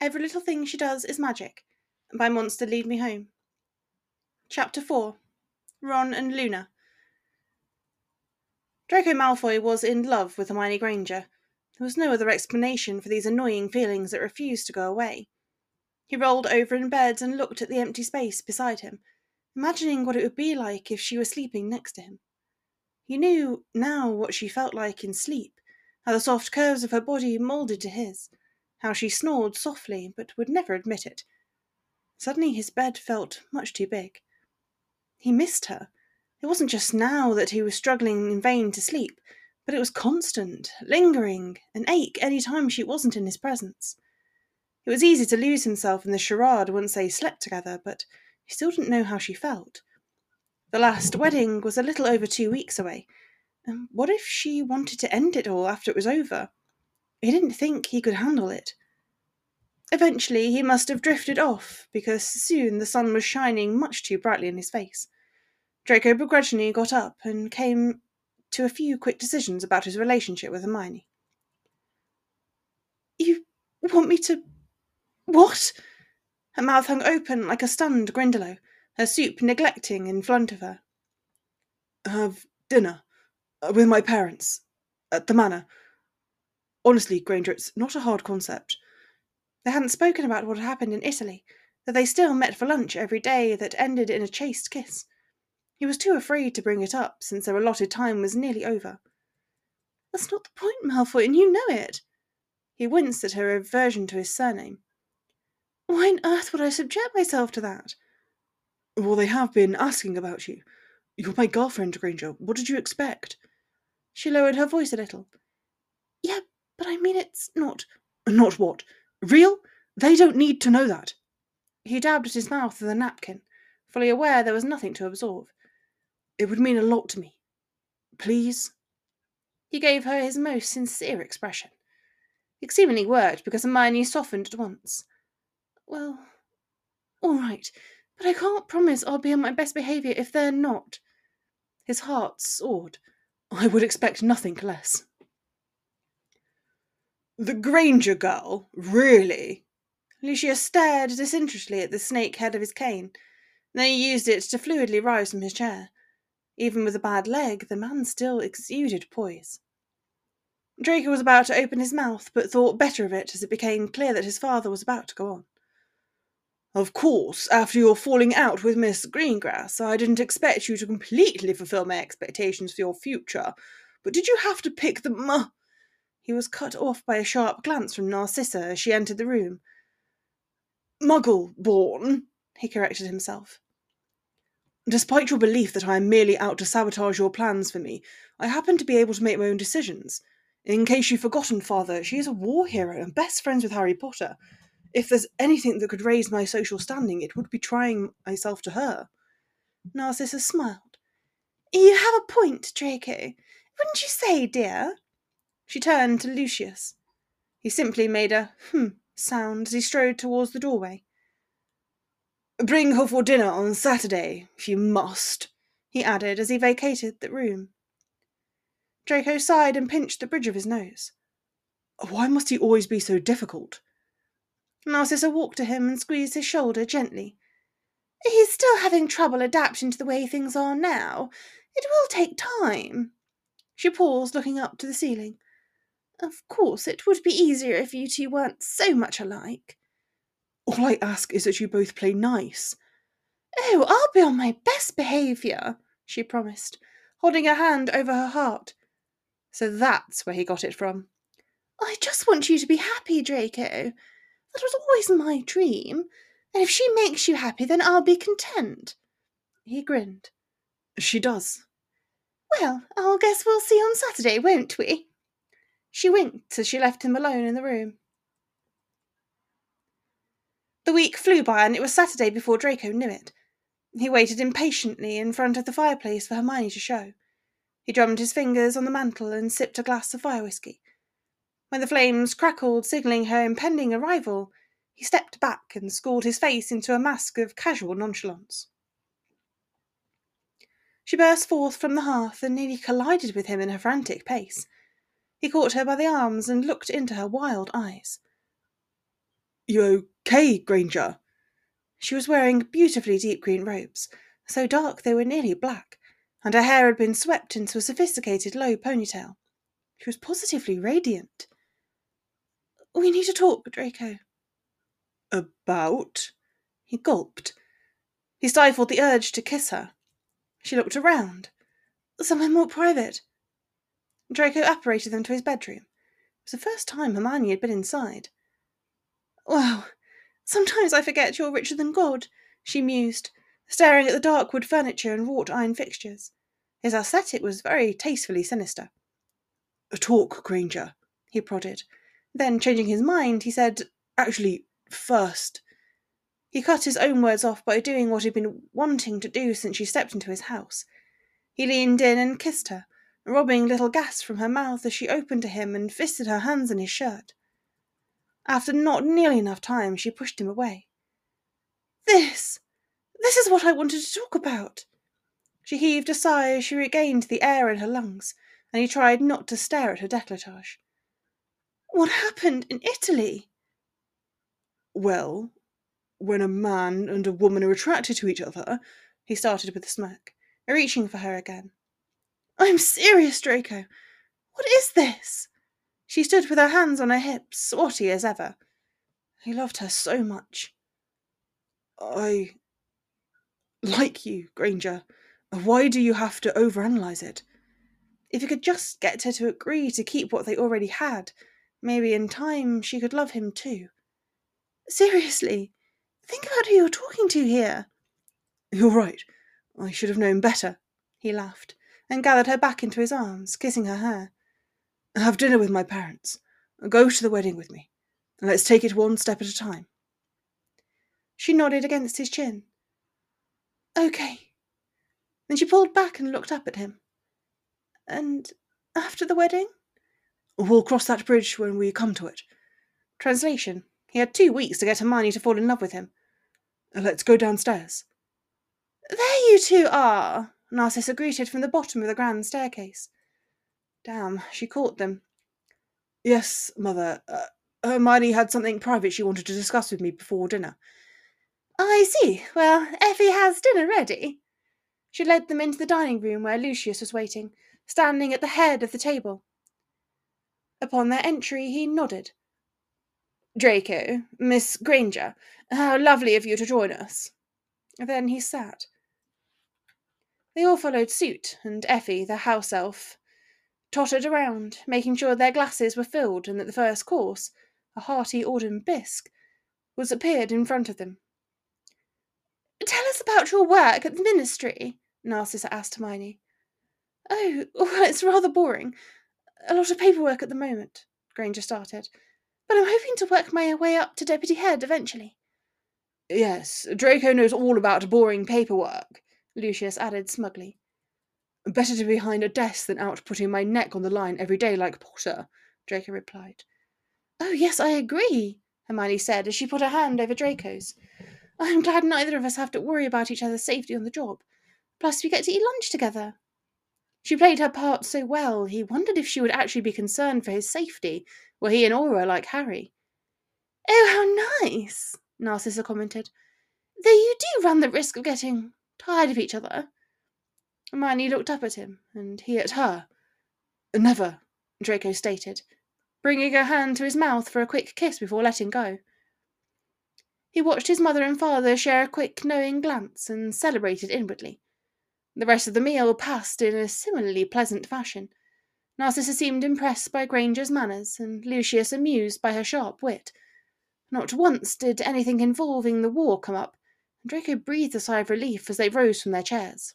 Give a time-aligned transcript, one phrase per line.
[0.00, 1.64] Every little thing she does is magic.
[2.10, 3.28] And by Monster Lead Me Home.
[4.48, 5.16] Chapter 4
[5.82, 6.70] Ron and Luna.
[8.88, 11.26] Draco Malfoy was in love with Hermione Granger.
[11.76, 15.28] There was no other explanation for these annoying feelings that refused to go away.
[16.06, 19.00] He rolled over in bed and looked at the empty space beside him,
[19.56, 22.20] imagining what it would be like if she were sleeping next to him.
[23.04, 25.60] He knew now what she felt like in sleep,
[26.06, 28.30] how the soft curves of her body moulded to his,
[28.78, 31.24] how she snored softly but would never admit it.
[32.16, 34.20] Suddenly his bed felt much too big.
[35.16, 35.88] He missed her.
[36.40, 39.20] It wasn't just now that he was struggling in vain to sleep,
[39.66, 43.96] but it was constant, lingering, an ache any time she wasn't in his presence.
[44.86, 48.04] It was easy to lose himself in the charade once they slept together, but
[48.44, 49.82] he still didn't know how she felt.
[50.70, 53.06] The last wedding was a little over two weeks away,
[53.66, 56.50] and what if she wanted to end it all after it was over?
[57.20, 58.74] He didn't think he could handle it.
[59.90, 64.48] Eventually, he must have drifted off, because soon the sun was shining much too brightly
[64.48, 65.08] in his face.
[65.84, 68.02] Draco begrudgingly got up and came
[68.50, 71.06] to a few quick decisions about his relationship with Hermione.
[73.18, 73.44] You
[73.82, 74.42] want me to.
[75.26, 75.72] What?
[76.52, 78.58] Her mouth hung open like a stunned Grindylow,
[78.96, 80.80] her soup neglecting in front of her.
[82.06, 83.02] Have dinner
[83.62, 84.60] uh, with my parents
[85.10, 85.66] at the manor.
[86.88, 88.78] Honestly, Granger, it's not a hard concept.
[89.62, 91.44] They hadn't spoken about what had happened in Italy,
[91.84, 95.04] that they still met for lunch every day that ended in a chaste kiss.
[95.76, 99.00] He was too afraid to bring it up, since their allotted time was nearly over.
[100.14, 102.00] That's not the point, Malfoy, and you know it.
[102.74, 104.78] He winced at her aversion to his surname.
[105.88, 107.96] Why on earth would I subject myself to that?
[108.96, 110.62] Well, they have been asking about you.
[111.18, 112.30] You're my girlfriend, Granger.
[112.38, 113.36] What did you expect?
[114.14, 115.28] She lowered her voice a little.
[116.22, 116.40] Yeah,
[116.78, 117.84] but I mean it's not.
[118.26, 118.84] Not what?
[119.20, 119.58] Real?
[119.96, 121.14] They don't need to know that.
[121.84, 123.42] He dabbed at his mouth with a napkin,
[123.90, 125.48] fully aware there was nothing to absorb.
[126.38, 127.36] It would mean a lot to me.
[128.18, 128.72] Please?
[129.68, 131.70] He gave her his most sincere expression.
[132.60, 135.04] It seemingly worked because Hermione softened at once.
[135.86, 136.18] Well,
[137.20, 137.70] all right,
[138.16, 141.00] but I can't promise I'll be on my best behaviour if they're not.
[141.84, 142.98] His heart soared.
[143.50, 145.04] I would expect nothing less.
[147.40, 148.68] The Granger girl?
[148.74, 149.64] Really?
[150.20, 153.12] Lucius stared disinterestedly at the snake head of his cane.
[153.72, 155.90] Then he used it to fluidly rise from his chair.
[156.56, 159.60] Even with a bad leg, the man still exuded poise.
[160.82, 163.86] Draco was about to open his mouth, but thought better of it as it became
[163.86, 165.44] clear that his father was about to go on.
[166.74, 171.54] Of course, after your falling out with Miss Greengrass, I didn't expect you to completely
[171.54, 173.54] fulfill my expectations for your future.
[174.02, 175.52] But did you have to pick the m?
[176.28, 179.60] He was cut off by a sharp glance from Narcissa as she entered the room.
[181.02, 182.24] Muggle born,
[182.58, 183.60] he corrected himself.
[184.86, 188.02] Despite your belief that I am merely out to sabotage your plans for me,
[188.38, 190.20] I happen to be able to make my own decisions.
[190.66, 193.94] In case you've forgotten, Father, she is a war hero and best friends with Harry
[193.94, 194.36] Potter.
[194.92, 198.72] If there's anything that could raise my social standing, it would be trying myself to
[198.72, 199.08] her.
[199.94, 200.98] Narcissa smiled.
[201.72, 203.16] You have a point, Draco.
[203.16, 204.96] Wouldn't you say, dear?
[205.68, 206.94] She turned to Lucius.
[207.60, 208.86] He simply made a hmm
[209.16, 211.04] sound as he strode towards the doorway.
[212.56, 215.48] Bring her for dinner on Saturday, if you must,
[215.90, 217.68] he added as he vacated the room.
[219.04, 221.12] Draco sighed and pinched the bridge of his nose.
[222.08, 223.82] Why must he always be so difficult?
[224.86, 227.36] Narcissa walked to him and squeezed his shoulder gently.
[228.24, 231.28] He's still having trouble adapting to the way things are now.
[231.76, 233.10] It will take time.
[233.76, 235.36] She paused, looking up to the ceiling.
[236.20, 239.78] Of course, it would be easier if you two weren't so much alike.
[240.66, 242.74] All I ask is that you both play nice.
[243.60, 246.78] Oh, I'll be on my best behaviour, she promised,
[247.18, 248.74] holding her hand over her heart.
[249.52, 251.06] So that's where he got it from.
[251.80, 253.62] I just want you to be happy, Draco.
[253.62, 256.04] That was always my dream,
[256.54, 258.96] and if she makes you happy, then I'll be content.
[259.64, 260.30] He grinned.
[260.98, 261.64] She does.
[262.58, 265.06] Well, I'll guess we'll see on Saturday, won't we?
[265.98, 267.98] She winked as she left him alone in the room.
[270.84, 273.32] The week flew by, and it was Saturday before Draco knew it.
[273.92, 277.14] He waited impatiently in front of the fireplace for Hermione to show.
[277.82, 280.80] He drummed his fingers on the mantel and sipped a glass of fire whisky.
[281.70, 284.52] When the flames crackled, signalling her impending arrival,
[284.94, 288.68] he stepped back and schooled his face into a mask of casual nonchalance.
[291.04, 294.68] She burst forth from the hearth and nearly collided with him in her frantic pace.
[295.38, 298.18] He caught her by the arms and looked into her wild eyes.
[299.66, 301.18] You okay, Granger?
[301.98, 304.08] She was wearing beautifully deep green robes,
[304.46, 305.98] so dark they were nearly black,
[306.44, 309.36] and her hair had been swept into a sophisticated low ponytail.
[309.98, 311.48] She was positively radiant.
[312.94, 314.18] We need to talk, Draco.
[315.30, 316.32] About?
[316.84, 317.52] He gulped.
[318.38, 319.92] He stifled the urge to kiss her.
[320.62, 321.50] She looked around.
[322.20, 323.20] Somewhere more private.
[324.30, 325.78] Draco apparated them to his bedroom.
[325.78, 328.28] It was the first time Hermione had been inside.
[329.46, 329.88] Well,
[330.44, 332.26] sometimes I forget you're richer than God,
[332.62, 333.30] she mused,
[333.66, 336.32] staring at the dark wood furniture and wrought iron fixtures.
[336.82, 338.90] His aesthetic was very tastefully sinister.
[339.90, 340.94] A talk, Granger,
[341.30, 341.84] he prodded.
[342.34, 343.82] Then, changing his mind, he said,
[344.16, 345.62] Actually, first.
[346.50, 349.76] He cut his own words off by doing what he'd been wanting to do since
[349.76, 350.84] she stepped into his house.
[351.52, 352.86] He leaned in and kissed her,
[353.28, 356.70] robbing little gasps from her mouth as she opened to him and fisted her hands
[356.70, 357.34] in his shirt.
[358.46, 360.86] After not nearly enough time, she pushed him away.
[362.06, 362.60] This!
[363.20, 364.84] This is what I wanted to talk about!
[365.62, 368.34] She heaved a sigh as she regained the air in her lungs,
[368.72, 370.78] and he tried not to stare at her décolletage.
[371.88, 373.50] What happened in Italy?
[374.94, 375.50] Well,
[376.18, 378.80] when a man and a woman are attracted to each other,
[379.24, 380.34] he started with a smirk,
[380.66, 381.70] reaching for her again.
[382.58, 383.84] I'm serious, Draco.
[384.52, 385.48] What is this?
[386.06, 388.56] She stood with her hands on her hips, swotty as ever.
[389.44, 390.74] He loved her so much.
[392.00, 392.56] I
[393.82, 395.02] like you, Granger.
[395.50, 397.42] Why do you have to overanalyze it?
[398.30, 401.32] If he could just get her to agree to keep what they already had,
[401.80, 403.88] maybe in time she could love him too.
[404.88, 405.72] Seriously,
[406.26, 407.86] think about who you're talking to here.
[408.72, 409.22] You're right.
[409.80, 410.78] I should have known better,
[411.18, 411.74] he laughed,
[412.10, 414.32] and gathered her back into his arms, kissing her hair.
[415.16, 416.38] Have dinner with my parents.
[416.88, 417.90] Go to the wedding with me.
[418.40, 419.86] Let's take it one step at a time.
[421.36, 422.64] She nodded against his chin.
[423.98, 424.50] Okay.
[425.48, 427.00] Then she pulled back and looked up at him.
[428.06, 428.50] And
[428.96, 429.68] after the wedding?
[430.56, 432.42] We'll cross that bridge when we come to it.
[433.18, 433.84] Translation.
[434.06, 436.10] He had two weeks to get Hermione to fall in love with him.
[436.94, 438.04] Let's go downstairs.
[439.10, 443.08] There you two are, Narcissa greeted from the bottom of the grand staircase.
[444.04, 445.22] Damn, she caught them.
[446.24, 447.22] Yes, Mother.
[447.28, 447.46] Uh,
[447.84, 450.76] Hermione had something private she wanted to discuss with me before dinner.
[451.78, 452.44] I see.
[452.54, 454.40] Well, Effie has dinner ready.
[455.10, 457.50] She led them into the dining room where Lucius was waiting,
[457.86, 459.42] standing at the head of the table.
[460.80, 462.32] Upon their entry, he nodded.
[463.56, 465.34] Draco, Miss Granger,
[465.70, 467.30] how lovely of you to join us.
[467.98, 468.86] Then he sat.
[470.58, 473.16] They all followed suit, and Effie, the house elf,
[473.92, 477.52] tottered around, making sure their glasses were filled and that the first course,
[477.96, 479.30] a hearty autumn bisque,
[479.94, 481.18] was appeared in front of them.
[482.84, 486.40] Tell us about your work at the ministry, Narcissa asked Hermione.
[487.30, 488.96] Oh, well, it's rather boring.
[489.68, 491.04] A lot of paperwork at the moment,
[491.36, 492.08] Granger started.
[492.66, 495.36] But I'm hoping to work my way up to deputy head eventually.
[496.28, 499.22] Yes, Draco knows all about boring paperwork,
[499.58, 500.78] Lucius added smugly.
[501.66, 504.56] Better to be behind a desk than out putting my neck on the line every
[504.56, 505.48] day like Potter,
[505.86, 506.64] Draco replied.
[507.40, 510.94] Oh, yes, I agree, Hermione said as she put her hand over Draco's.
[511.58, 514.42] I'm glad neither of us have to worry about each other's safety on the job.
[515.00, 516.36] Plus, we get to eat lunch together.
[517.22, 520.52] She played her part so well, he wondered if she would actually be concerned for
[520.52, 521.26] his safety,
[521.60, 522.92] were he an Auror like Harry.
[523.88, 526.30] Oh, how nice, Narcissa commented.
[527.02, 529.88] Though you do run the risk of getting tired of each other.
[530.90, 533.06] Hermione looked up at him, and he at her.
[533.94, 534.40] Never,
[534.82, 535.62] Draco stated,
[536.22, 538.98] bringing her hand to his mouth for a quick kiss before letting go.
[540.50, 544.60] He watched his mother and father share a quick, knowing glance and celebrated inwardly.
[545.36, 548.30] The rest of the meal passed in a similarly pleasant fashion.
[548.98, 553.30] Narcissa seemed impressed by Granger's manners, and Lucius amused by her sharp wit.
[554.10, 556.77] Not once did anything involving the war come up,
[557.28, 559.94] Draco breathed a sigh of relief as they rose from their chairs.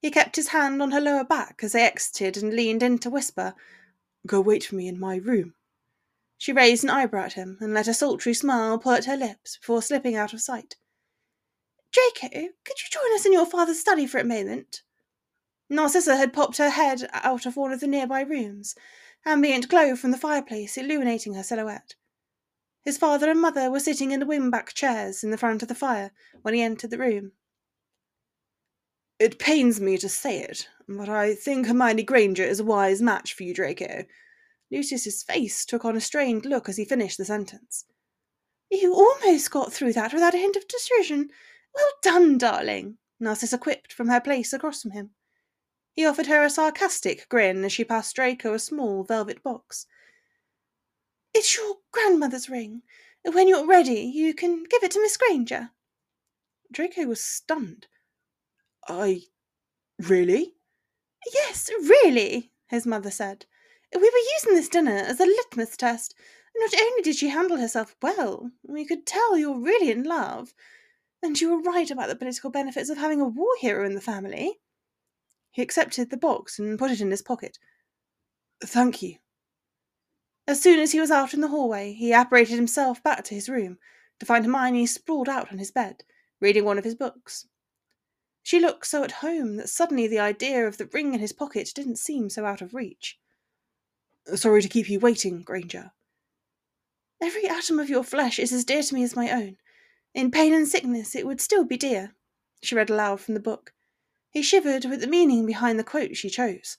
[0.00, 3.10] He kept his hand on her lower back as they exited and leaned in to
[3.10, 3.54] whisper,
[4.26, 5.54] Go wait for me in my room.
[6.36, 9.56] She raised an eyebrow at him and let a sultry smile pull at her lips
[9.56, 10.76] before slipping out of sight.
[11.90, 14.82] Draco, could you join us in your father's study for a moment?
[15.68, 18.74] Narcissa had popped her head out of one of the nearby rooms,
[19.24, 21.94] ambient glow from the fireplace illuminating her silhouette.
[22.88, 25.74] His father and mother were sitting in the wing-back chairs in the front of the
[25.74, 27.32] fire when he entered the room.
[29.18, 33.34] It pains me to say it, but I think Hermione Granger is a wise match
[33.34, 34.06] for you, Draco.
[34.70, 37.84] Lucius's face took on a strained look as he finished the sentence.
[38.70, 41.28] You almost got through that without a hint of derision.
[41.74, 45.10] Well done, darling, Narcissa quipped from her place across from him.
[45.92, 49.86] He offered her a sarcastic grin as she passed Draco a small velvet box.
[51.34, 52.82] It's your grandmother's ring.
[53.24, 55.70] When you're ready, you can give it to Miss Granger.
[56.72, 57.86] Draco was stunned.
[58.86, 59.22] I.
[59.98, 60.54] really?
[61.34, 63.46] Yes, really, his mother said.
[63.94, 66.14] We were using this dinner as a litmus test.
[66.56, 70.54] Not only did she handle herself well, we could tell you're really in love.
[71.22, 74.00] And you were right about the political benefits of having a war hero in the
[74.00, 74.60] family.
[75.50, 77.58] He accepted the box and put it in his pocket.
[78.62, 79.16] Thank you.
[80.48, 83.50] As soon as he was out in the hallway, he apparated himself back to his
[83.50, 83.78] room
[84.18, 86.04] to find Hermione sprawled out on his bed,
[86.40, 87.46] reading one of his books.
[88.42, 91.70] She looked so at home that suddenly the idea of the ring in his pocket
[91.74, 93.18] didn't seem so out of reach.
[94.36, 95.92] Sorry to keep you waiting, Granger.
[97.20, 99.58] Every atom of your flesh is as dear to me as my own.
[100.14, 102.14] In pain and sickness, it would still be dear.
[102.62, 103.74] She read aloud from the book.
[104.30, 106.78] He shivered with the meaning behind the quote she chose.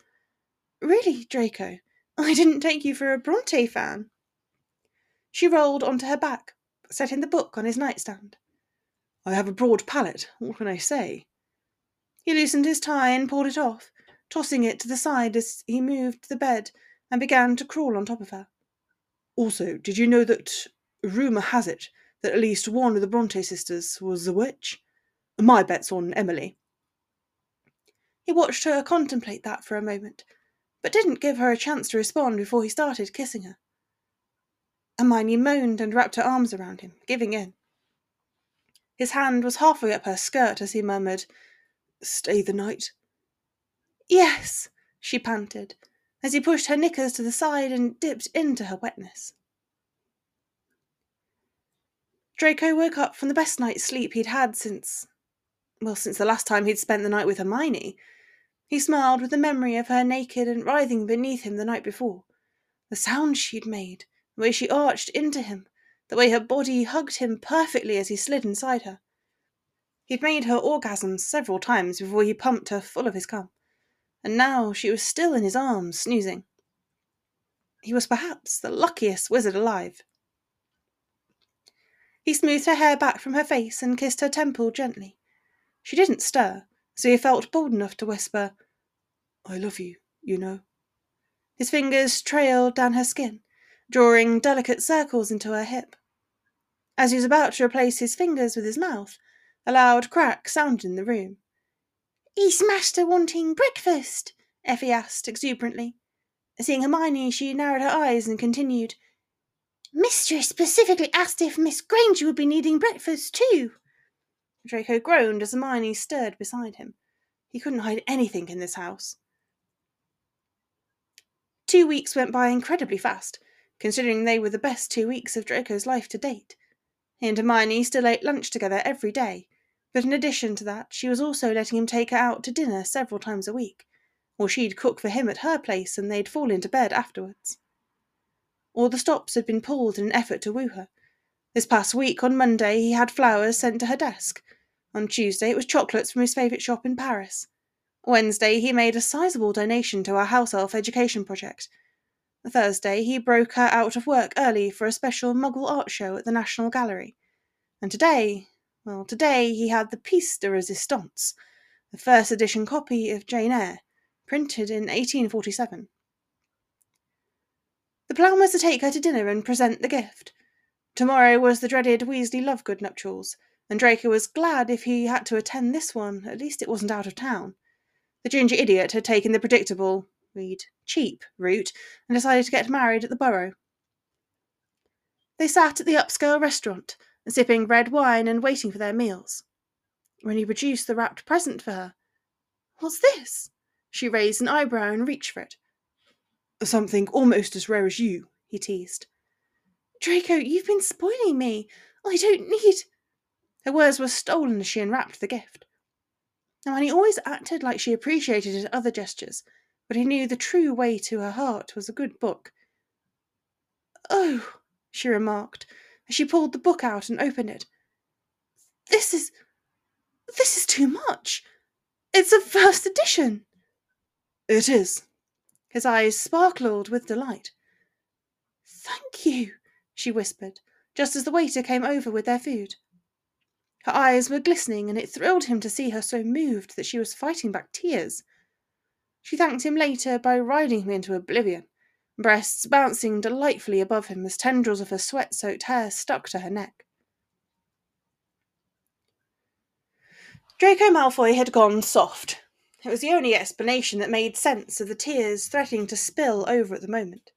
[0.82, 1.78] Really, Draco,
[2.22, 4.10] I didn't take you for a Bronte fan.
[5.32, 6.54] She rolled onto her back,
[6.92, 8.36] setting the book on his nightstand.
[9.26, 11.28] I have a broad palate, what can I say?
[12.26, 13.90] He loosened his tie and pulled it off,
[14.30, 16.72] tossing it to the side as he moved the bed
[17.10, 18.48] and began to crawl on top of her.
[19.38, 20.68] Also, did you know that
[21.02, 21.90] rumour has it
[22.22, 24.84] that at least one of the Bronte sisters was a witch?
[25.40, 26.58] My bet's on Emily.
[28.24, 30.26] He watched her contemplate that for a moment,
[30.82, 33.58] but didn't give her a chance to respond before he started kissing her.
[34.98, 37.54] Hermione moaned and wrapped her arms around him, giving in.
[38.98, 41.26] His hand was halfway up her skirt as he murmured,
[42.02, 42.92] Stay the night?
[44.10, 44.70] Yes,
[45.00, 45.76] she panted,
[46.22, 49.34] as he pushed her knickers to the side and dipped into her wetness.
[52.38, 55.08] Draco woke up from the best night's sleep he'd had since.
[55.82, 57.98] well, since the last time he'd spent the night with Hermione.
[58.70, 62.24] He smiled with the memory of her naked and writhing beneath him the night before.
[62.92, 65.68] The sound she'd made, the way she arched into him,
[66.10, 69.00] the way her body hugged him perfectly as he slid inside her.
[70.06, 73.50] He'd made her orgasm several times before he pumped her full of his cum,
[74.24, 76.44] and now she was still in his arms, snoozing.
[77.82, 80.04] He was perhaps the luckiest wizard alive.
[82.22, 85.18] He smoothed her hair back from her face and kissed her temple gently.
[85.82, 86.68] She didn't stir,
[87.00, 88.52] so he felt bold enough to whisper,
[89.46, 90.60] I love you, you know.
[91.56, 93.40] His fingers trailed down her skin,
[93.90, 95.96] drawing delicate circles into her hip.
[96.98, 99.18] As he was about to replace his fingers with his mouth,
[99.66, 101.38] a loud crack sounded in the room.
[102.38, 104.34] Is Master wanting breakfast?
[104.66, 105.96] Effie asked exuberantly.
[106.60, 108.96] Seeing Hermione, she narrowed her eyes and continued,
[109.94, 113.72] Mistress specifically asked if Miss Granger would be needing breakfast too.
[114.66, 116.96] Draco groaned as Hermione stirred beside him.
[117.52, 119.18] He couldn't hide anything in this house.
[121.68, 123.40] Two weeks went by incredibly fast,
[123.80, 126.56] considering they were the best two weeks of Draco's life to date.
[127.18, 129.48] He and Hermione still ate lunch together every day,
[129.94, 132.84] but in addition to that, she was also letting him take her out to dinner
[132.84, 133.88] several times a week,
[134.38, 137.58] or she'd cook for him at her place and they'd fall into bed afterwards.
[138.74, 140.90] All the stops had been pulled in an effort to woo her.
[141.56, 144.44] This past week, on Monday, he had flowers sent to her desk.
[144.94, 147.48] On Tuesday, it was chocolates from his favourite shop in Paris.
[148.06, 151.68] Wednesday, he made a sizable donation to our house elf education project.
[152.48, 156.26] Thursday, he broke her out of work early for a special Muggle art show at
[156.26, 157.16] the National Gallery.
[157.82, 158.48] And today,
[158.86, 161.34] well, today he had the Piece de Resistance,
[161.92, 163.80] the first edition copy of Jane Eyre,
[164.28, 165.88] printed in 1847.
[168.08, 170.32] The plan was to take her to dinner and present the gift.
[170.96, 173.38] Tomorrow was the dreaded Weasley Lovegood nuptials,
[173.70, 176.92] and Draco was glad if he had to attend this one, at least it wasn't
[176.92, 177.56] out of town.
[178.24, 181.72] The ginger idiot had taken the predictable, read, cheap route
[182.08, 183.54] and decided to get married at the Burrow.
[185.38, 189.44] They sat at the upscale restaurant, sipping red wine and waiting for their meals.
[190.22, 191.94] When he produced the wrapped present for her,
[192.80, 193.52] What's this?
[193.92, 195.56] She raised an eyebrow and reached for it.
[196.64, 199.08] Something almost as rare as you, he teased.
[200.00, 201.68] Draco, you've been spoiling me.
[202.06, 202.76] I don't need.
[203.66, 205.66] Her words were stolen as she unwrapped the gift.
[206.66, 209.44] Hermione always acted like she appreciated his other gestures,
[209.88, 212.52] but he knew the true way to her heart was a good book.
[214.10, 214.56] Oh,
[214.92, 215.66] she remarked,
[216.08, 217.66] as she pulled the book out and opened it.
[218.90, 219.32] This is.
[220.38, 221.44] this is too much.
[222.14, 223.46] It's a first edition.
[224.48, 225.04] It is.
[225.68, 227.52] His eyes sparkled with delight.
[228.66, 229.54] Thank you,
[230.00, 230.62] she whispered,
[230.96, 232.76] just as the waiter came over with their food.
[233.84, 237.00] Her eyes were glistening, and it thrilled him to see her so moved that she
[237.00, 238.24] was fighting back tears.
[239.22, 241.68] She thanked him later by riding him into oblivion,
[242.18, 246.50] breasts bouncing delightfully above him as tendrils of her sweat soaked hair stuck to her
[246.50, 246.86] neck.
[250.60, 252.42] Draco Malfoy had gone soft.
[252.84, 256.76] It was the only explanation that made sense of the tears threatening to spill over
[256.76, 257.32] at the moment.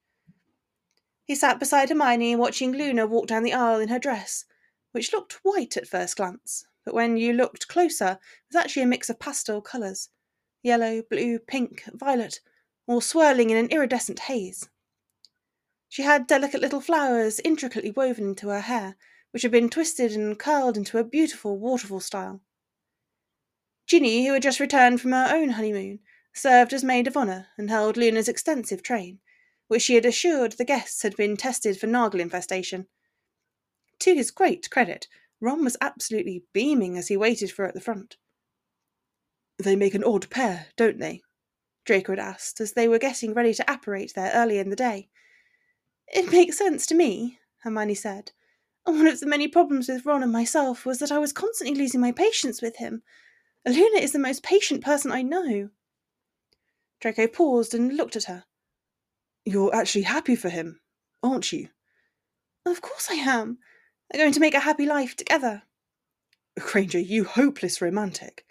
[1.25, 4.45] He sat beside Hermione watching Luna walk down the aisle in her dress,
[4.91, 9.09] which looked white at first glance, but when you looked closer, was actually a mix
[9.09, 10.09] of pastel colours
[10.63, 12.39] yellow, blue, pink, violet,
[12.87, 14.69] all swirling in an iridescent haze.
[15.89, 18.95] She had delicate little flowers intricately woven into her hair,
[19.31, 22.41] which had been twisted and curled into a beautiful waterfall style.
[23.87, 25.99] Ginny, who had just returned from her own honeymoon,
[26.33, 29.19] served as maid of honour and held Luna's extensive train,
[29.73, 32.85] which she had assured the guests had been tested for Nargle infestation.
[34.01, 35.07] To his great credit,
[35.41, 38.17] Ron was absolutely beaming as he waited for her at the front.
[39.57, 41.23] They make an odd pair, don't they?
[41.85, 45.09] Draco had asked, as they were getting ready to apparate there early in the day.
[46.07, 48.31] It makes sense to me, Hermione said.
[48.83, 51.99] One of the many problems with Ron and myself was that I was constantly losing
[51.99, 53.01] my patience with him.
[53.65, 55.71] Luna is the most patient person I know.
[57.01, 58.43] Draco paused and looked at her.
[59.45, 60.79] You're actually happy for him,
[61.21, 61.69] aren't you?
[62.65, 63.57] Of course I am.
[64.09, 65.63] They're going to make a happy life together.
[66.59, 68.45] Granger, you hopeless romantic.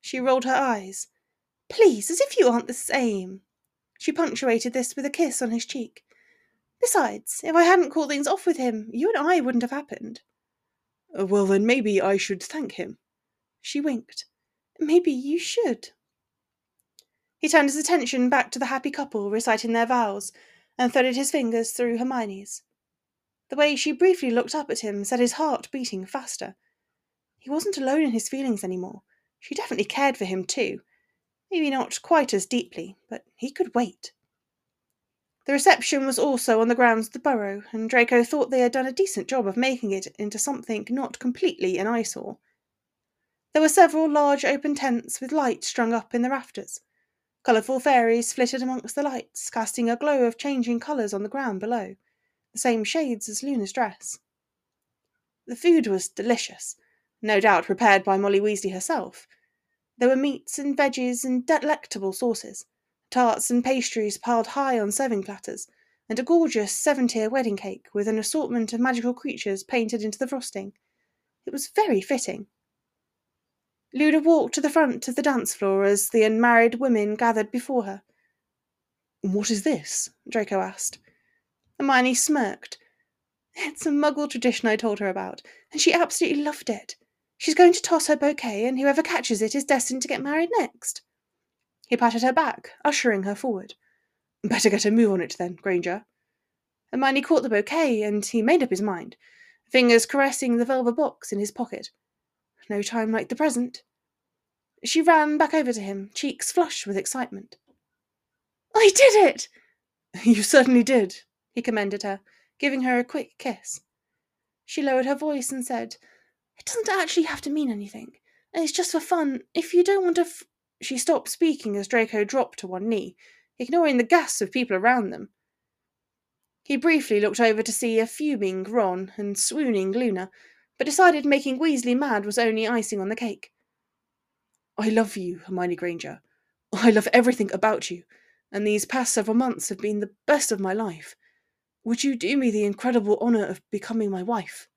[0.00, 1.08] She rolled her eyes.
[1.70, 3.40] Please, as if you aren't the same.
[3.98, 6.04] She punctuated this with a kiss on his cheek.
[6.80, 10.20] Besides, if I hadn't called things off with him, you and I wouldn't have happened.
[11.10, 12.98] Well, then maybe I should thank him.
[13.60, 14.26] She winked.
[14.78, 15.90] Maybe you should.
[17.38, 20.32] He turned his attention back to the happy couple reciting their vows
[20.76, 22.62] and threaded his fingers through Hermione's.
[23.48, 26.56] The way she briefly looked up at him set his heart beating faster.
[27.38, 29.02] He wasn't alone in his feelings any more.
[29.38, 30.82] She definitely cared for him too.
[31.50, 34.12] Maybe not quite as deeply, but he could wait.
[35.46, 38.72] The reception was also on the grounds of the Burrow, and Draco thought they had
[38.72, 42.38] done a decent job of making it into something not completely an eyesore.
[43.52, 46.80] There were several large open tents with lights strung up in the rafters.
[47.44, 51.60] Colourful fairies flitted amongst the lights, casting a glow of changing colours on the ground
[51.60, 51.96] below,
[52.52, 54.18] the same shades as Luna's dress.
[55.46, 56.76] The food was delicious,
[57.22, 59.26] no doubt prepared by Molly Weasley herself.
[59.96, 62.66] There were meats and veggies and delectable sauces,
[63.10, 65.68] tarts and pastries piled high on serving platters,
[66.08, 70.18] and a gorgeous seven tier wedding cake with an assortment of magical creatures painted into
[70.18, 70.72] the frosting.
[71.46, 72.46] It was very fitting.
[73.94, 77.84] Luna walked to the front of the dance floor as the unmarried women gathered before
[77.84, 78.02] her.
[79.22, 80.10] What is this?
[80.28, 80.98] Draco asked.
[81.78, 82.78] Hermione smirked.
[83.54, 86.96] It's a muggle tradition I told her about, and she absolutely loved it.
[87.38, 90.50] She's going to toss her bouquet, and whoever catches it is destined to get married
[90.58, 91.02] next.
[91.88, 93.74] He patted her back, ushering her forward.
[94.44, 96.04] Better get a move on it then, Granger.
[96.92, 99.16] Hermione caught the bouquet, and he made up his mind,
[99.70, 101.90] fingers caressing the velvet box in his pocket.
[102.68, 103.82] No time like the present.
[104.84, 107.56] She ran back over to him, cheeks flushed with excitement.
[108.74, 109.48] I did it!
[110.24, 112.20] You certainly did, he commended her,
[112.58, 113.80] giving her a quick kiss.
[114.64, 115.96] She lowered her voice and said,
[116.58, 118.12] It doesn't actually have to mean anything.
[118.52, 119.42] It's just for fun.
[119.54, 120.22] If you don't want to.
[120.22, 120.44] F-...
[120.80, 123.16] She stopped speaking as Draco dropped to one knee,
[123.58, 125.30] ignoring the gasps of people around them.
[126.62, 130.30] He briefly looked over to see a fuming Ron and swooning Luna,
[130.78, 133.52] but decided making Weasley mad was only icing on the cake.
[134.78, 136.20] I love you, Hermione Granger.
[136.72, 138.04] I love everything about you,
[138.52, 141.16] and these past several months have been the best of my life.
[141.82, 144.68] Would you do me the incredible honour of becoming my wife?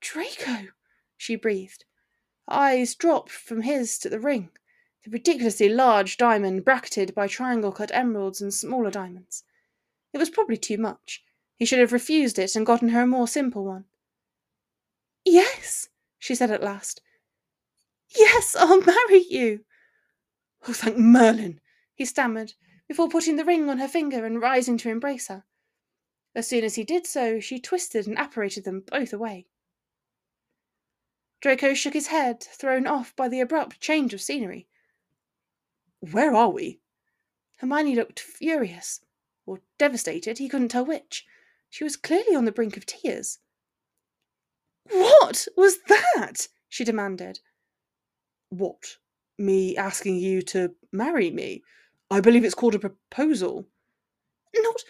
[0.00, 0.68] Draco,
[1.16, 1.84] she breathed.
[2.46, 4.50] Her eyes dropped from his to the ring,
[5.04, 9.44] the ridiculously large diamond bracketed by triangle cut emeralds and smaller diamonds.
[10.12, 11.24] It was probably too much.
[11.56, 13.86] He should have refused it and gotten her a more simple one.
[15.24, 17.00] Yes, she said at last.
[18.16, 19.64] Yes, I'll marry you.
[20.68, 21.60] Oh, thank Merlin,
[21.94, 22.54] he stammered,
[22.88, 25.44] before putting the ring on her finger and rising to embrace her.
[26.34, 29.46] As soon as he did so, she twisted and apparated them both away.
[31.40, 34.66] Draco shook his head, thrown off by the abrupt change of scenery.
[36.00, 36.80] Where are we?
[37.58, 39.00] Hermione looked furious,
[39.46, 41.26] or devastated, he couldn't tell which.
[41.70, 43.38] She was clearly on the brink of tears.
[44.90, 46.48] What was that?
[46.68, 47.40] she demanded.
[48.50, 48.96] What?
[49.38, 51.62] Me asking you to marry me?
[52.10, 53.66] I believe it's called a proposal.
[54.56, 54.82] Not.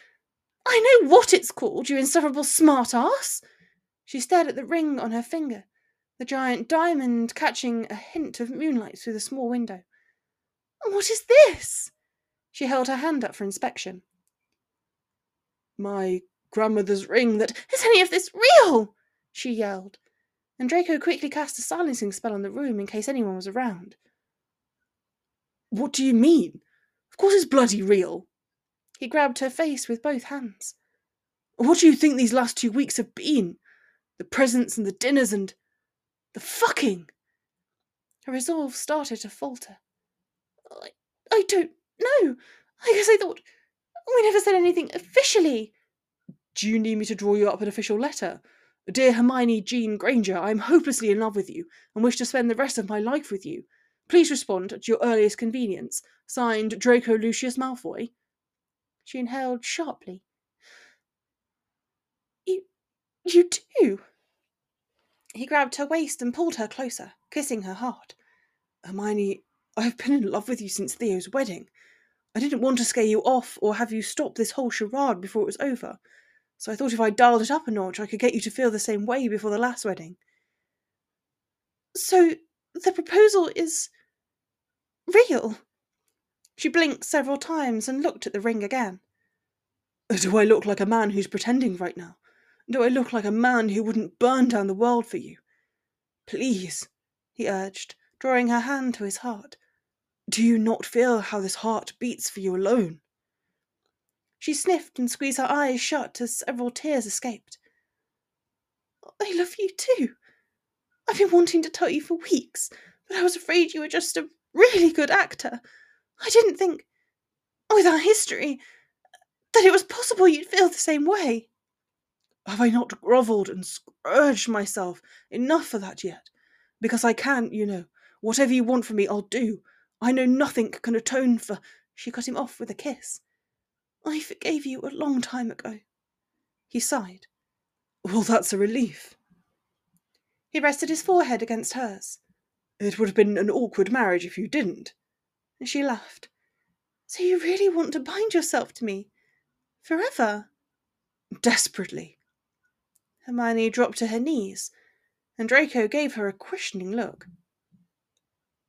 [0.66, 3.42] I know what it's called, you insufferable smart ass.
[4.04, 5.64] She stared at the ring on her finger,
[6.18, 9.82] the giant diamond catching a hint of moonlight through the small window.
[10.86, 11.90] What is this?
[12.52, 14.02] She held her hand up for inspection.
[15.78, 17.50] My grandmother's ring that.
[17.72, 18.93] Is any of this real?
[19.34, 19.98] She yelled,
[20.60, 23.96] and Draco quickly cast a silencing spell on the room in case anyone was around.
[25.70, 26.60] What do you mean?
[27.10, 28.28] Of course it's bloody real.
[29.00, 30.76] He grabbed her face with both hands.
[31.56, 33.56] What do you think these last two weeks have been?
[34.18, 35.52] The presents and the dinners and
[36.32, 37.10] the fucking.
[38.26, 39.78] Her resolve started to falter.
[40.70, 40.90] I,
[41.32, 42.36] I don't know.
[42.84, 43.40] I guess I thought
[44.14, 45.72] we never said anything officially.
[46.54, 48.40] Do you need me to draw you up an official letter?
[48.90, 52.50] Dear Hermione Jean Granger, I am hopelessly in love with you and wish to spend
[52.50, 53.64] the rest of my life with you.
[54.08, 56.02] Please respond at your earliest convenience.
[56.26, 58.10] Signed, Draco Lucius Malfoy.
[59.02, 60.22] She inhaled sharply.
[62.44, 62.64] You.
[63.24, 63.48] you
[63.80, 64.00] do?
[65.34, 68.14] He grabbed her waist and pulled her closer, kissing her hard.
[68.84, 69.44] Hermione,
[69.78, 71.70] I have been in love with you since Theo's wedding.
[72.34, 75.42] I didn't want to scare you off or have you stop this whole charade before
[75.42, 75.98] it was over.
[76.58, 78.50] So I thought if I dialed it up a notch, I could get you to
[78.50, 80.16] feel the same way before the last wedding.
[81.96, 82.34] So
[82.74, 83.90] the proposal is
[85.12, 85.58] real?
[86.56, 89.00] She blinked several times and looked at the ring again.
[90.08, 92.16] Do I look like a man who's pretending right now?
[92.70, 95.38] Do I look like a man who wouldn't burn down the world for you?
[96.26, 96.88] Please,
[97.32, 99.56] he urged, drawing her hand to his heart.
[100.30, 103.00] Do you not feel how this heart beats for you alone?
[104.44, 107.56] She sniffed and squeezed her eyes shut as several tears escaped.
[109.02, 110.16] I love you too.
[111.08, 112.68] I've been wanting to tell you for weeks,
[113.08, 115.62] but I was afraid you were just a really good actor.
[116.20, 116.84] I didn't think,
[117.72, 118.60] with our history,
[119.54, 121.48] that it was possible you'd feel the same way.
[122.46, 126.28] Have I not grovelled and scourged myself enough for that yet?
[126.82, 127.86] Because I can, you know.
[128.20, 129.62] Whatever you want from me, I'll do.
[130.02, 131.60] I know nothing can atone for.
[131.94, 133.22] She cut him off with a kiss.
[134.04, 135.80] I forgave you a long time ago.
[136.68, 137.26] He sighed.
[138.04, 139.16] Well, that's a relief.
[140.50, 142.18] He rested his forehead against hers.
[142.78, 144.92] It would have been an awkward marriage if you didn't.
[145.64, 146.28] She laughed.
[147.06, 149.08] So you really want to bind yourself to me?
[149.82, 150.50] Forever?
[151.40, 152.18] Desperately.
[153.24, 154.70] Hermione dropped to her knees,
[155.38, 157.26] and Draco gave her a questioning look.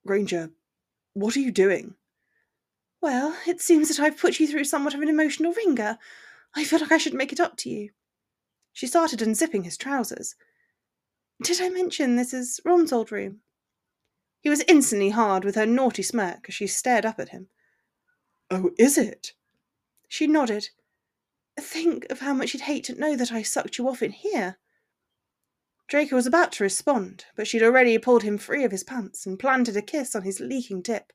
[0.07, 0.51] Granger,
[1.13, 1.95] what are you doing?
[3.05, 5.99] Well, it seems that I've put you through somewhat of an emotional wringer.
[6.55, 7.91] I feel like I should make it up to you.
[8.73, 10.33] She started unzipping his trousers.
[11.43, 13.41] Did I mention this is Ron's old room?
[14.41, 17.49] He was instantly hard with her naughty smirk as she stared up at him.
[18.49, 19.33] Oh, is it?
[20.07, 20.69] She nodded.
[21.59, 24.57] Think of how much you'd hate to know that I sucked you off in here.
[25.87, 29.37] Draco was about to respond, but she'd already pulled him free of his pants and
[29.37, 31.13] planted a kiss on his leaking tip.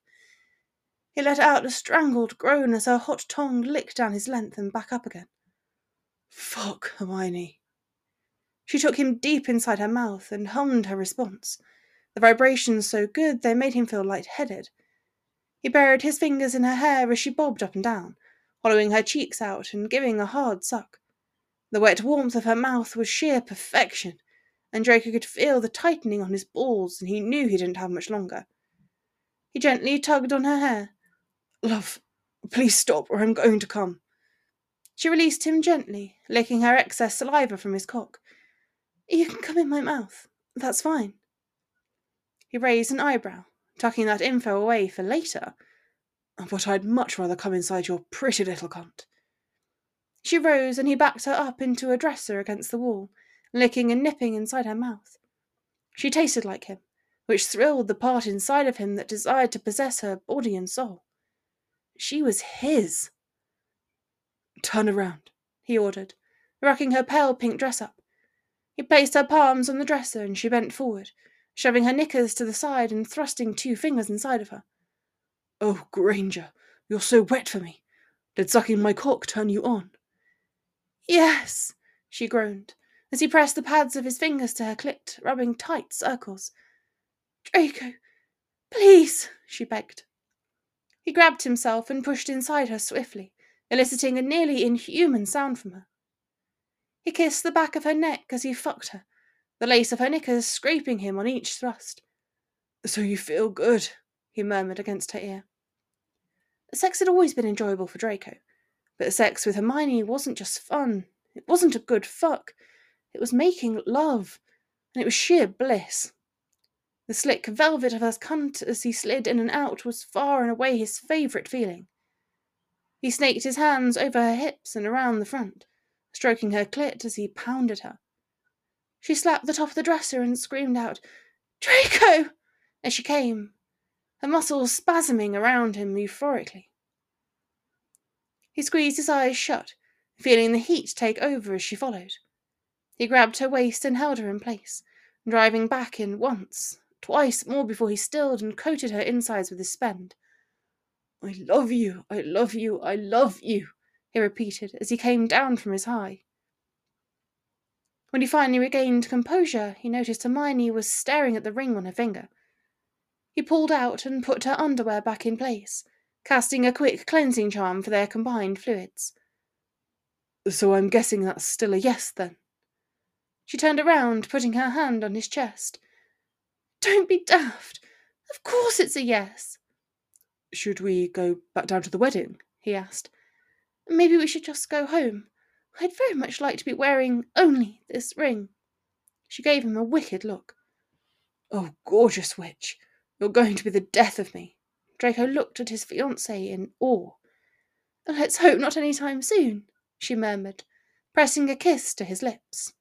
[1.14, 4.72] He let out a strangled groan as her hot tongue licked down his length and
[4.72, 5.26] back up again.
[6.30, 7.60] Fuck, Hermione.
[8.64, 11.58] She took him deep inside her mouth and hummed her response,
[12.14, 14.70] the vibrations so good they made him feel light-headed.
[15.60, 18.16] He buried his fingers in her hair as she bobbed up and down,
[18.62, 21.00] hollowing her cheeks out and giving a hard suck.
[21.72, 24.18] The wet warmth of her mouth was sheer perfection,
[24.72, 27.90] and Draco could feel the tightening on his balls, and he knew he didn't have
[27.90, 28.46] much longer.
[29.52, 30.90] He gently tugged on her hair.
[31.62, 32.00] Love,
[32.50, 34.00] please stop, or I'm going to come.
[34.94, 38.20] She released him gently, licking her excess saliva from his cock.
[39.08, 40.28] You can come in my mouth.
[40.54, 41.14] That's fine.
[42.48, 43.44] He raised an eyebrow,
[43.78, 45.54] tucking that info away for later.
[46.48, 49.06] But I'd much rather come inside your pretty little cunt.
[50.22, 53.10] She rose and he backed her up into a dresser against the wall,
[53.52, 55.18] licking and nipping inside her mouth.
[55.96, 56.78] She tasted like him,
[57.26, 61.04] which thrilled the part inside of him that desired to possess her body and soul.
[62.02, 63.10] She was his.
[64.62, 65.30] Turn around,
[65.62, 66.14] he ordered,
[66.62, 68.00] rocking her pale pink dress up.
[68.74, 71.10] He placed her palms on the dresser and she bent forward,
[71.54, 74.64] shoving her knickers to the side and thrusting two fingers inside of her.
[75.60, 76.52] Oh, Granger,
[76.88, 77.82] you're so wet for me.
[78.34, 79.90] Did sucking my cock turn you on?
[81.06, 81.74] Yes,
[82.08, 82.72] she groaned,
[83.12, 86.52] as he pressed the pads of his fingers to her clit, rubbing tight circles.
[87.44, 87.92] Draco,
[88.70, 90.04] please, she begged.
[91.02, 93.32] He grabbed himself and pushed inside her swiftly,
[93.70, 95.86] eliciting a nearly inhuman sound from her.
[97.02, 99.04] He kissed the back of her neck as he fucked her,
[99.58, 102.02] the lace of her knickers scraping him on each thrust.
[102.84, 103.88] So you feel good,
[104.32, 105.44] he murmured against her ear.
[106.74, 108.36] Sex had always been enjoyable for Draco,
[108.98, 111.06] But sex with Hermione wasn't just fun.
[111.34, 112.54] It wasn't a good fuck.
[113.14, 114.38] It was making love,
[114.94, 116.12] and it was sheer bliss.
[117.10, 120.50] The slick velvet of her cunt as he slid in and out was far and
[120.52, 121.88] away his favourite feeling.
[123.00, 125.66] He snaked his hands over her hips and around the front,
[126.12, 127.98] stroking her clit as he pounded her.
[129.00, 131.00] She slapped the top of the dresser and screamed out,
[131.58, 132.30] Draco!
[132.84, 133.54] as she came,
[134.18, 136.68] her muscles spasming around him euphorically.
[138.52, 139.74] He squeezed his eyes shut,
[140.16, 142.12] feeling the heat take over as she followed.
[142.98, 144.84] He grabbed her waist and held her in place,
[145.26, 149.72] driving back in once, twice more before he stilled and coated her insides with his
[149.72, 150.14] spend.
[151.22, 153.68] I love you, I love you, I love you,
[154.10, 156.22] he repeated as he came down from his high.
[158.10, 161.92] When he finally regained composure, he noticed Hermione was staring at the ring on her
[161.92, 162.28] finger.
[163.34, 165.84] He pulled out and put her underwear back in place,
[166.24, 169.12] casting a quick cleansing charm for their combined fluids.
[170.48, 172.36] So I'm guessing that's still a yes, then?
[173.44, 175.78] She turned around, putting her hand on his chest.
[176.80, 177.80] Don't be daft.
[178.30, 179.58] Of course it's a yes.
[180.52, 182.38] Should we go back down to the wedding?
[182.60, 183.10] he asked.
[183.88, 185.26] Maybe we should just go home.
[185.80, 188.48] I'd very much like to be wearing only this ring.
[189.28, 190.56] She gave him a wicked look.
[191.52, 192.78] Oh, gorgeous witch!
[193.18, 194.56] You're going to be the death of me.
[194.98, 197.12] Draco looked at his fiancée in awe.
[198.06, 199.64] Let's hope not any time soon,
[199.98, 200.64] she murmured,
[201.12, 202.72] pressing a kiss to his lips.